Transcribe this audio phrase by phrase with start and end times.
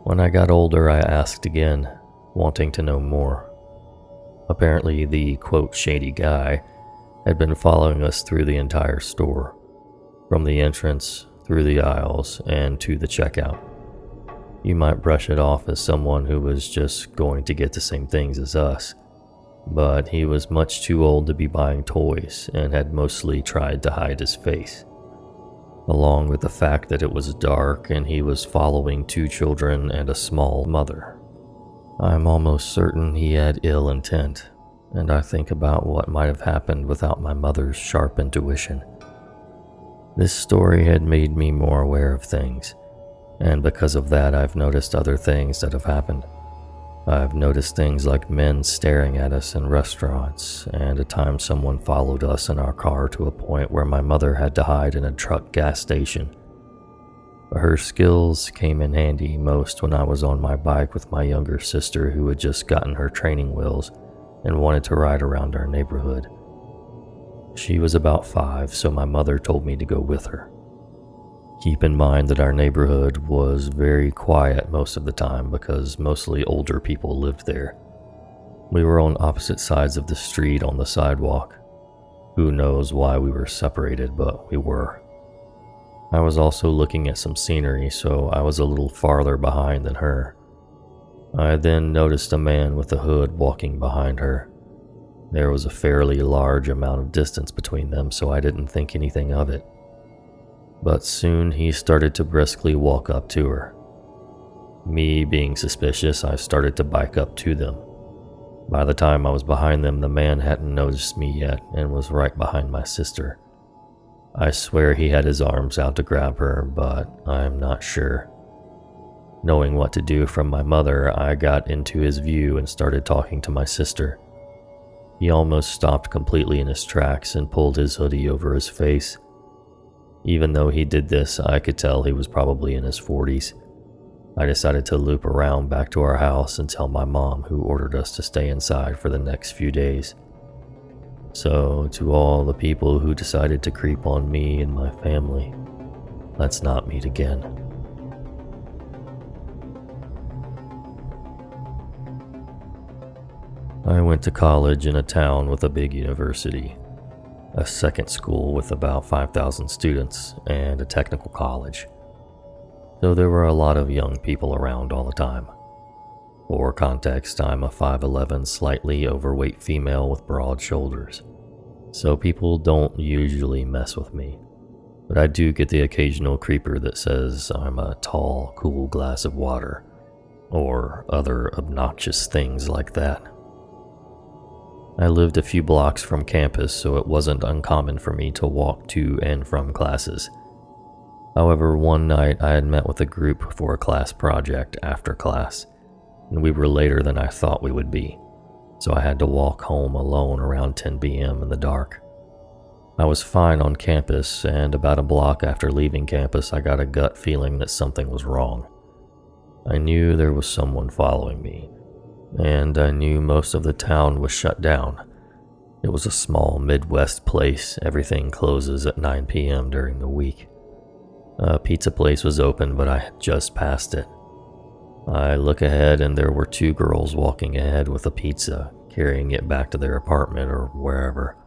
[0.03, 1.89] When I got older, I asked again,
[2.35, 3.51] wanting to know more.
[4.49, 6.61] Apparently, the quote shady guy
[7.25, 9.55] had been following us through the entire store,
[10.29, 13.59] from the entrance, through the aisles, and to the checkout.
[14.63, 18.05] You might brush it off as someone who was just going to get the same
[18.05, 18.93] things as us,
[19.67, 23.91] but he was much too old to be buying toys and had mostly tried to
[23.91, 24.85] hide his face
[25.87, 30.09] along with the fact that it was dark and he was following two children and
[30.09, 31.17] a small mother.
[31.99, 34.49] I'm almost certain he had ill intent,
[34.93, 38.83] and I think about what might have happened without my mother's sharp intuition.
[40.17, 42.75] This story had made me more aware of things,
[43.39, 46.25] and because of that, I've noticed other things that have happened.
[47.07, 52.23] I've noticed things like men staring at us in restaurants, and a time someone followed
[52.23, 55.11] us in our car to a point where my mother had to hide in a
[55.11, 56.35] truck gas station.
[57.51, 61.59] Her skills came in handy most when I was on my bike with my younger
[61.59, 63.91] sister who had just gotten her training wheels
[64.43, 66.27] and wanted to ride around our neighborhood.
[67.53, 70.49] She was about five, so my mother told me to go with her.
[71.65, 76.43] Keep in mind that our neighborhood was very quiet most of the time because mostly
[76.43, 77.75] older people lived there.
[78.69, 81.55] We were on opposite sides of the street on the sidewalk.
[82.35, 85.01] Who knows why we were separated, but we were.
[86.11, 89.95] I was also looking at some scenery, so I was a little farther behind than
[89.95, 90.35] her.
[91.35, 94.51] I then noticed a man with a hood walking behind her.
[95.31, 99.33] There was a fairly large amount of distance between them, so I didn't think anything
[99.33, 99.65] of it.
[100.83, 103.75] But soon he started to briskly walk up to her.
[104.85, 107.75] Me being suspicious, I started to bike up to them.
[108.69, 112.11] By the time I was behind them, the man hadn't noticed me yet and was
[112.11, 113.39] right behind my sister.
[114.35, 118.29] I swear he had his arms out to grab her, but I'm not sure.
[119.43, 123.41] Knowing what to do from my mother, I got into his view and started talking
[123.41, 124.19] to my sister.
[125.19, 129.17] He almost stopped completely in his tracks and pulled his hoodie over his face.
[130.25, 133.53] Even though he did this, I could tell he was probably in his 40s.
[134.37, 137.95] I decided to loop around back to our house and tell my mom, who ordered
[137.95, 140.15] us to stay inside for the next few days.
[141.33, 145.53] So, to all the people who decided to creep on me and my family,
[146.37, 147.43] let's not meet again.
[153.85, 156.75] I went to college in a town with a big university,
[157.55, 161.87] a second school with about 5,000 students, and a technical college.
[163.01, 165.47] So there were a lot of young people around all the time.
[166.47, 171.23] For context, I'm a 5'11, slightly overweight female with broad shoulders.
[171.91, 174.37] So people don't usually mess with me.
[175.07, 179.35] But I do get the occasional creeper that says I'm a tall, cool glass of
[179.35, 179.83] water,
[180.49, 183.21] or other obnoxious things like that.
[184.97, 188.87] I lived a few blocks from campus, so it wasn't uncommon for me to walk
[188.89, 190.29] to and from classes.
[191.35, 195.65] However, one night I had met with a group for a class project after class,
[196.29, 198.17] and we were later than I thought we would be,
[198.79, 201.43] so I had to walk home alone around 10 p.m.
[201.43, 202.01] in the dark.
[202.97, 206.85] I was fine on campus, and about a block after leaving campus, I got a
[206.85, 208.65] gut feeling that something was wrong.
[209.69, 211.69] I knew there was someone following me,
[212.37, 215.09] and I knew most of the town was shut down.
[215.83, 219.69] It was a small Midwest place, everything closes at 9 p.m.
[219.69, 220.47] during the week.
[221.37, 224.07] A pizza place was open, but I had just passed it.
[225.07, 229.47] I look ahead, and there were two girls walking ahead with a pizza, carrying it
[229.47, 231.37] back to their apartment or wherever.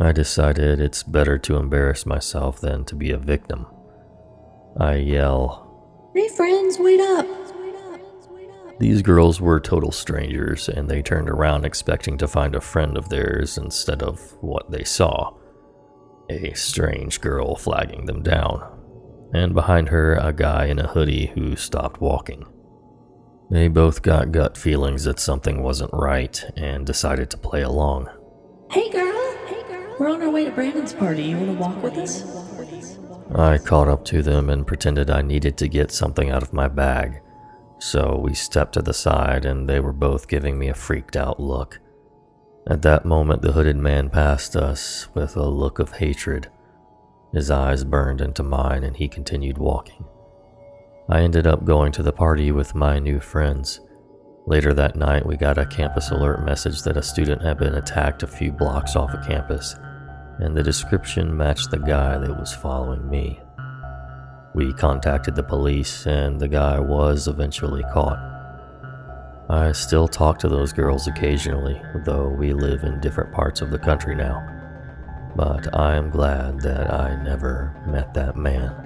[0.00, 3.66] I decided it's better to embarrass myself than to be a victim.
[4.78, 5.66] I yell,
[6.14, 7.26] Hey, friends, wait up!
[8.78, 13.08] These girls were total strangers, and they turned around expecting to find a friend of
[13.08, 15.32] theirs instead of what they saw
[16.28, 18.62] a strange girl flagging them down,
[19.32, 22.44] and behind her, a guy in a hoodie who stopped walking.
[23.50, 28.08] They both got gut feelings that something wasn't right and decided to play along.
[28.72, 29.36] Hey, girl!
[29.46, 29.96] Hey, girl!
[30.00, 31.22] We're on our way to Brandon's party.
[31.22, 32.24] You want to walk with us?
[33.34, 36.68] I caught up to them and pretended I needed to get something out of my
[36.68, 37.20] bag
[37.78, 41.38] so we stepped to the side, and they were both giving me a freaked out
[41.38, 41.80] look.
[42.68, 46.50] At that moment, the hooded man passed us with a look of hatred.
[47.32, 50.04] His eyes burned into mine, and he continued walking.
[51.08, 53.80] I ended up going to the party with my new friends.
[54.46, 58.22] Later that night, we got a campus alert message that a student had been attacked
[58.22, 59.76] a few blocks off of campus,
[60.38, 63.40] and the description matched the guy that was following me.
[64.56, 68.18] We contacted the police, and the guy was eventually caught.
[69.50, 73.78] I still talk to those girls occasionally, though we live in different parts of the
[73.78, 74.42] country now.
[75.36, 78.85] But I am glad that I never met that man.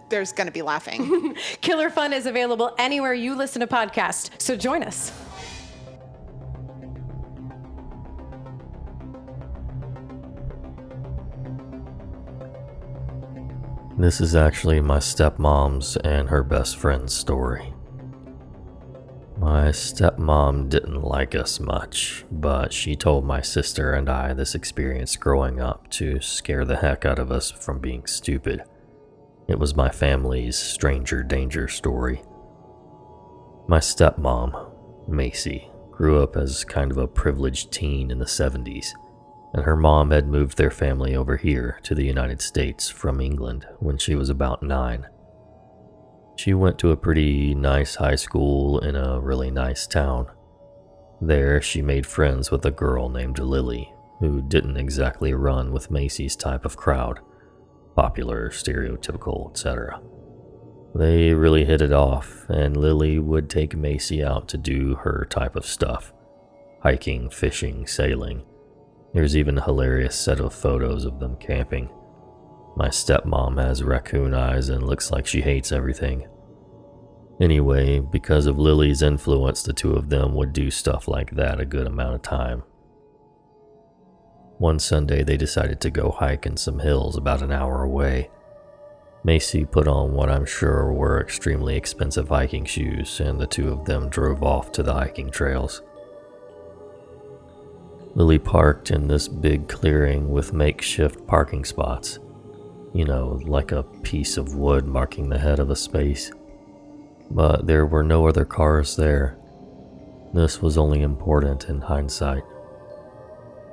[0.11, 1.35] there's going to be laughing.
[1.61, 5.11] Killer Fun is available anywhere you listen to podcasts, so join us.
[13.97, 17.71] This is actually my stepmom's and her best friend's story.
[19.37, 25.15] My stepmom didn't like us much, but she told my sister and I this experience
[25.15, 28.63] growing up to scare the heck out of us from being stupid.
[29.47, 32.21] It was my family's stranger danger story.
[33.67, 34.71] My stepmom,
[35.07, 38.89] Macy, grew up as kind of a privileged teen in the 70s,
[39.53, 43.67] and her mom had moved their family over here to the United States from England
[43.79, 45.07] when she was about nine.
[46.37, 50.27] She went to a pretty nice high school in a really nice town.
[51.19, 56.35] There, she made friends with a girl named Lily, who didn't exactly run with Macy's
[56.35, 57.19] type of crowd
[57.95, 60.01] popular, stereotypical, etc.
[60.93, 65.55] They really hit it off, and Lily would take Macy out to do her type
[65.55, 66.13] of stuff
[66.81, 68.41] hiking, fishing, sailing.
[69.13, 71.89] There's even a hilarious set of photos of them camping.
[72.75, 76.27] My stepmom has raccoon eyes and looks like she hates everything.
[77.39, 81.65] Anyway, because of Lily's influence, the two of them would do stuff like that a
[81.65, 82.63] good amount of time.
[84.61, 88.29] One Sunday, they decided to go hike in some hills about an hour away.
[89.23, 93.85] Macy put on what I'm sure were extremely expensive hiking shoes, and the two of
[93.85, 95.81] them drove off to the hiking trails.
[98.13, 102.19] Lily parked in this big clearing with makeshift parking spots.
[102.93, 106.31] You know, like a piece of wood marking the head of a space.
[107.31, 109.39] But there were no other cars there.
[110.35, 112.43] This was only important in hindsight.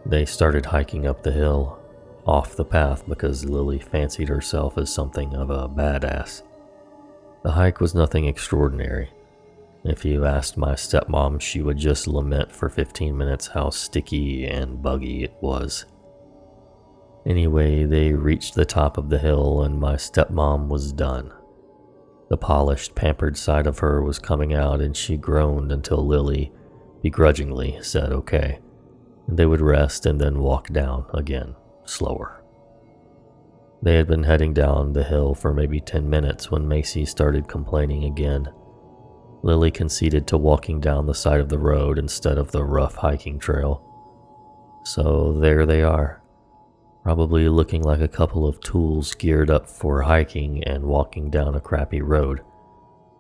[0.08, 1.78] They started hiking up the hill,
[2.26, 6.42] off the path because Lily fancied herself as something of a badass.
[7.42, 9.10] The hike was nothing extraordinary.
[9.84, 14.82] If you asked my stepmom, she would just lament for 15 minutes how sticky and
[14.82, 15.84] buggy it was.
[17.26, 21.32] Anyway, they reached the top of the hill and my stepmom was done.
[22.30, 26.50] The polished, pampered side of her was coming out and she groaned until Lily,
[27.02, 28.58] begrudgingly, said okay.
[29.28, 31.54] They would rest and then walk down again,
[31.84, 32.42] slower.
[33.82, 38.04] They had been heading down the hill for maybe 10 minutes when Macy started complaining
[38.04, 38.48] again.
[39.42, 43.38] Lily conceded to walking down the side of the road instead of the rough hiking
[43.38, 43.84] trail.
[44.84, 46.22] So there they are,
[47.04, 51.60] probably looking like a couple of tools geared up for hiking and walking down a
[51.60, 52.40] crappy road.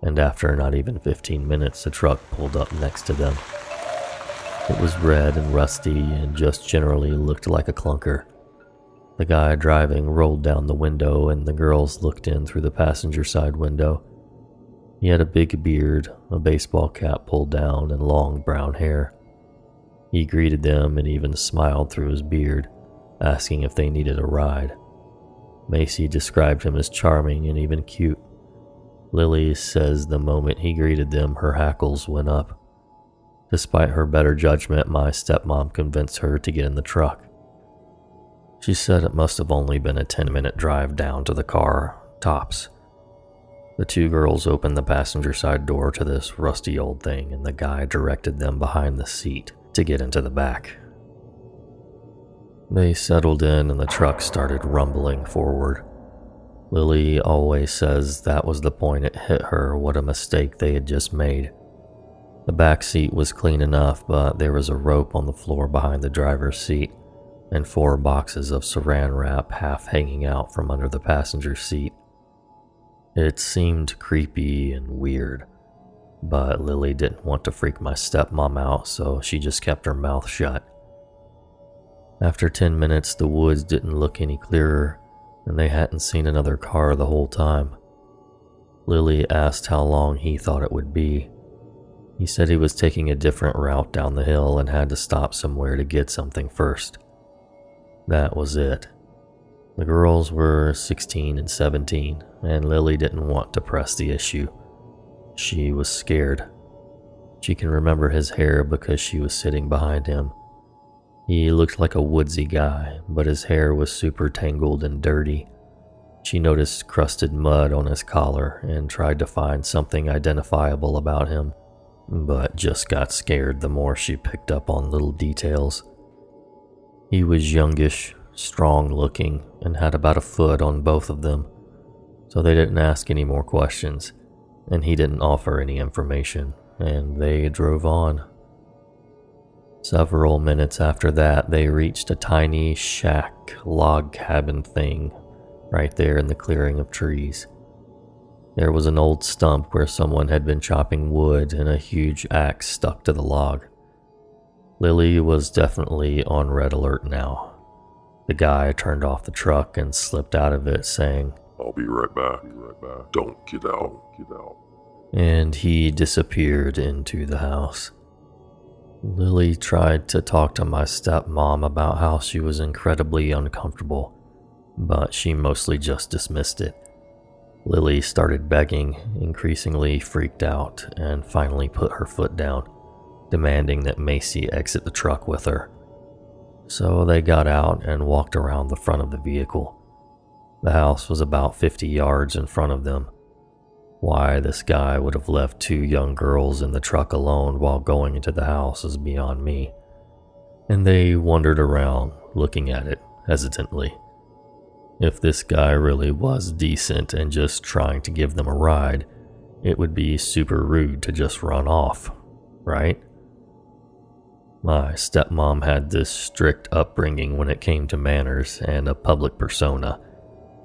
[0.02, 3.34] And after not even 15 minutes, a truck pulled up next to them.
[4.70, 8.24] It was red and rusty and just generally looked like a clunker.
[9.16, 13.24] The guy driving rolled down the window and the girls looked in through the passenger
[13.24, 14.02] side window.
[15.00, 19.14] He had a big beard, a baseball cap pulled down, and long brown hair.
[20.12, 22.68] He greeted them and even smiled through his beard,
[23.20, 24.74] asking if they needed a ride.
[25.68, 28.18] Macy described him as charming and even cute.
[29.12, 32.57] Lily says the moment he greeted them, her hackles went up.
[33.50, 37.24] Despite her better judgment, my stepmom convinced her to get in the truck.
[38.60, 41.98] She said it must have only been a 10 minute drive down to the car,
[42.20, 42.68] tops.
[43.78, 47.52] The two girls opened the passenger side door to this rusty old thing, and the
[47.52, 50.76] guy directed them behind the seat to get into the back.
[52.70, 55.84] They settled in, and the truck started rumbling forward.
[56.70, 60.86] Lily always says that was the point it hit her what a mistake they had
[60.86, 61.52] just made.
[62.48, 66.02] The back seat was clean enough, but there was a rope on the floor behind
[66.02, 66.90] the driver's seat
[67.52, 71.92] and four boxes of saran wrap half hanging out from under the passenger seat.
[73.14, 75.44] It seemed creepy and weird,
[76.22, 80.26] but Lily didn't want to freak my stepmom out, so she just kept her mouth
[80.26, 80.66] shut.
[82.22, 84.98] After 10 minutes, the woods didn't look any clearer,
[85.44, 87.76] and they hadn't seen another car the whole time.
[88.86, 91.28] Lily asked how long he thought it would be,
[92.18, 95.32] he said he was taking a different route down the hill and had to stop
[95.32, 96.98] somewhere to get something first.
[98.08, 98.88] That was it.
[99.76, 104.48] The girls were 16 and 17, and Lily didn't want to press the issue.
[105.36, 106.42] She was scared.
[107.40, 110.32] She can remember his hair because she was sitting behind him.
[111.28, 115.46] He looked like a woodsy guy, but his hair was super tangled and dirty.
[116.24, 121.54] She noticed crusted mud on his collar and tried to find something identifiable about him,
[122.08, 125.84] but just got scared the more she picked up on little details.
[127.10, 131.46] He was youngish, strong looking, and had about a foot on both of them,
[132.28, 134.12] so they didn't ask any more questions,
[134.70, 138.24] and he didn't offer any information, and they drove on.
[139.82, 145.12] Several minutes after that, they reached a tiny shack log cabin thing
[145.70, 147.46] right there in the clearing of trees.
[148.58, 152.66] There was an old stump where someone had been chopping wood and a huge axe
[152.66, 153.64] stuck to the log.
[154.80, 157.54] Lily was definitely on red alert now.
[158.26, 162.12] The guy turned off the truck and slipped out of it, saying, I'll be right
[162.12, 162.42] back.
[162.42, 163.12] Be right back.
[163.12, 164.02] Don't get out.
[164.18, 164.56] Get out.
[165.12, 167.92] And he disappeared into the house.
[169.04, 174.12] Lily tried to talk to my stepmom about how she was incredibly uncomfortable,
[174.76, 176.74] but she mostly just dismissed it.
[177.68, 182.66] Lily started begging, increasingly freaked out, and finally put her foot down,
[183.30, 185.70] demanding that Macy exit the truck with her.
[186.68, 189.76] So they got out and walked around the front of the vehicle.
[190.62, 193.10] The house was about 50 yards in front of them.
[194.00, 198.16] Why this guy would have left two young girls in the truck alone while going
[198.16, 199.74] into the house is beyond me.
[200.70, 203.94] And they wandered around, looking at it hesitantly.
[205.00, 209.06] If this guy really was decent and just trying to give them a ride,
[209.62, 212.10] it would be super rude to just run off,
[212.64, 213.00] right?
[214.62, 220.00] My stepmom had this strict upbringing when it came to manners and a public persona,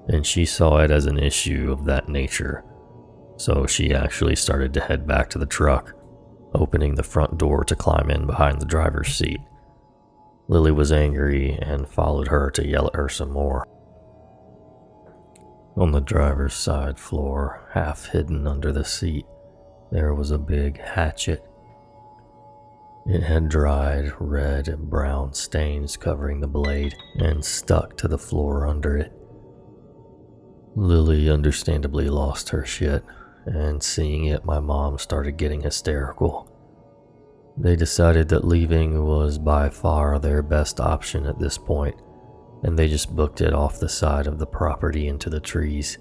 [0.07, 2.63] and she saw it as an issue of that nature
[3.37, 5.93] so she actually started to head back to the truck,
[6.53, 9.41] opening the front door to climb in behind the driver's seat.
[10.47, 13.67] Lily was angry and followed her to yell at her some more.
[15.75, 19.25] On the driver's side floor, half hidden under the seat,
[19.91, 21.43] there was a big hatchet.
[23.07, 28.67] It had dried red and brown stains covering the blade and stuck to the floor
[28.67, 29.11] under it.
[30.75, 33.03] Lily understandably lost her shit
[33.45, 36.49] and seeing it, my mom started getting hysterical.
[37.57, 41.95] They decided that leaving was by far their best option at this point,
[42.63, 45.97] and they just booked it off the side of the property into the trees.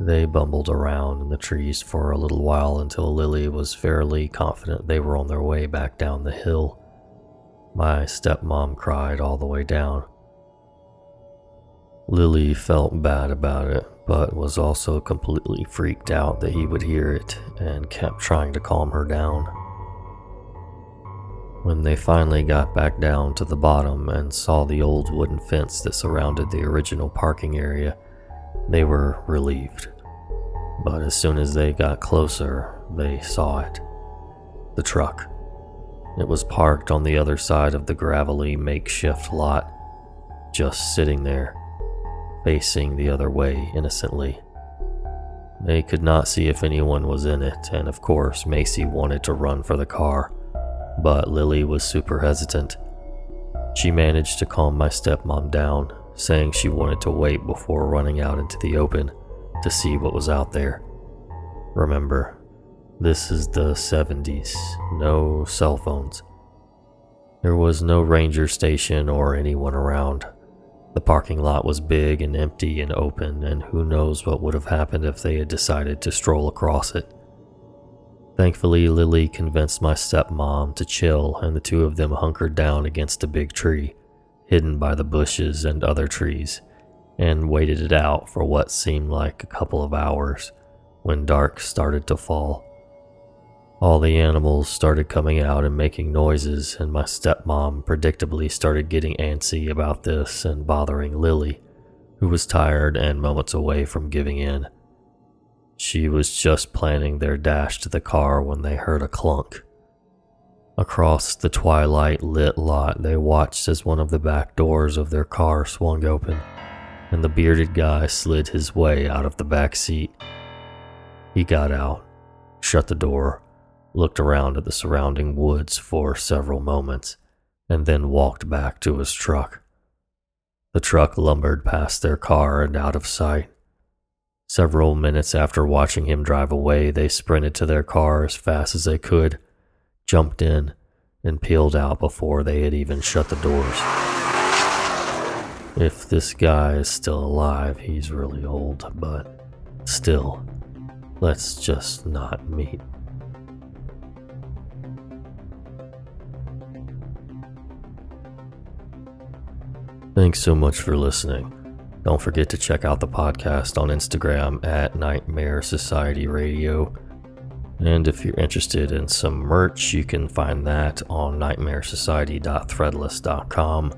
[0.00, 4.86] They bumbled around in the trees for a little while until Lily was fairly confident
[4.86, 6.82] they were on their way back down the hill.
[7.74, 10.04] My stepmom cried all the way down.
[12.08, 17.12] Lily felt bad about it, but was also completely freaked out that he would hear
[17.12, 19.67] it and kept trying to calm her down.
[21.62, 25.80] When they finally got back down to the bottom and saw the old wooden fence
[25.80, 27.96] that surrounded the original parking area,
[28.68, 29.88] they were relieved.
[30.84, 33.80] But as soon as they got closer, they saw it.
[34.76, 35.28] The truck.
[36.18, 39.72] It was parked on the other side of the gravelly makeshift lot,
[40.52, 41.54] just sitting there
[42.44, 44.40] facing the other way innocently.
[45.60, 49.32] They could not see if anyone was in it, and of course, Macy wanted to
[49.32, 50.32] run for the car,
[51.02, 52.76] but Lily was super hesitant.
[53.74, 58.38] She managed to calm my stepmom down, saying she wanted to wait before running out
[58.38, 59.10] into the open
[59.62, 60.82] to see what was out there.
[61.74, 62.38] Remember,
[63.00, 64.56] this is the 70s,
[64.98, 66.22] no cell phones.
[67.42, 70.26] There was no ranger station or anyone around.
[70.94, 74.66] The parking lot was big and empty and open, and who knows what would have
[74.66, 77.14] happened if they had decided to stroll across it.
[78.38, 83.24] Thankfully, Lily convinced my stepmom to chill, and the two of them hunkered down against
[83.24, 83.96] a big tree,
[84.46, 86.60] hidden by the bushes and other trees,
[87.18, 90.52] and waited it out for what seemed like a couple of hours
[91.02, 92.64] when dark started to fall.
[93.80, 99.16] All the animals started coming out and making noises, and my stepmom predictably started getting
[99.16, 101.60] antsy about this and bothering Lily,
[102.20, 104.68] who was tired and moments away from giving in.
[105.78, 109.62] She was just planning their dash to the car when they heard a clunk.
[110.76, 115.24] Across the twilight lit lot, they watched as one of the back doors of their
[115.24, 116.38] car swung open,
[117.12, 120.10] and the bearded guy slid his way out of the back seat.
[121.32, 122.04] He got out,
[122.60, 123.40] shut the door,
[123.94, 127.16] looked around at the surrounding woods for several moments,
[127.68, 129.62] and then walked back to his truck.
[130.74, 133.50] The truck lumbered past their car and out of sight.
[134.50, 138.84] Several minutes after watching him drive away, they sprinted to their car as fast as
[138.84, 139.38] they could,
[140.06, 140.72] jumped in,
[141.22, 143.78] and peeled out before they had even shut the doors.
[145.76, 149.38] If this guy is still alive, he's really old, but
[149.84, 150.42] still,
[151.20, 152.80] let's just not meet.
[160.14, 161.52] Thanks so much for listening.
[162.08, 166.90] Don't forget to check out the podcast on Instagram at Nightmare Society Radio.
[167.80, 173.92] And if you're interested in some merch, you can find that on nightmaresociety.threadless.com.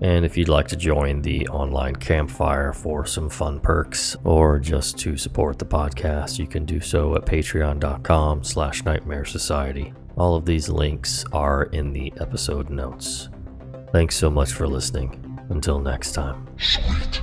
[0.00, 4.98] And if you'd like to join the online campfire for some fun perks or just
[4.98, 9.92] to support the podcast, you can do so at patreon.com slash nightmare society.
[10.16, 13.28] All of these links are in the episode notes.
[13.92, 15.27] Thanks so much for listening.
[15.48, 16.46] Until next time.
[16.58, 17.22] Sweet.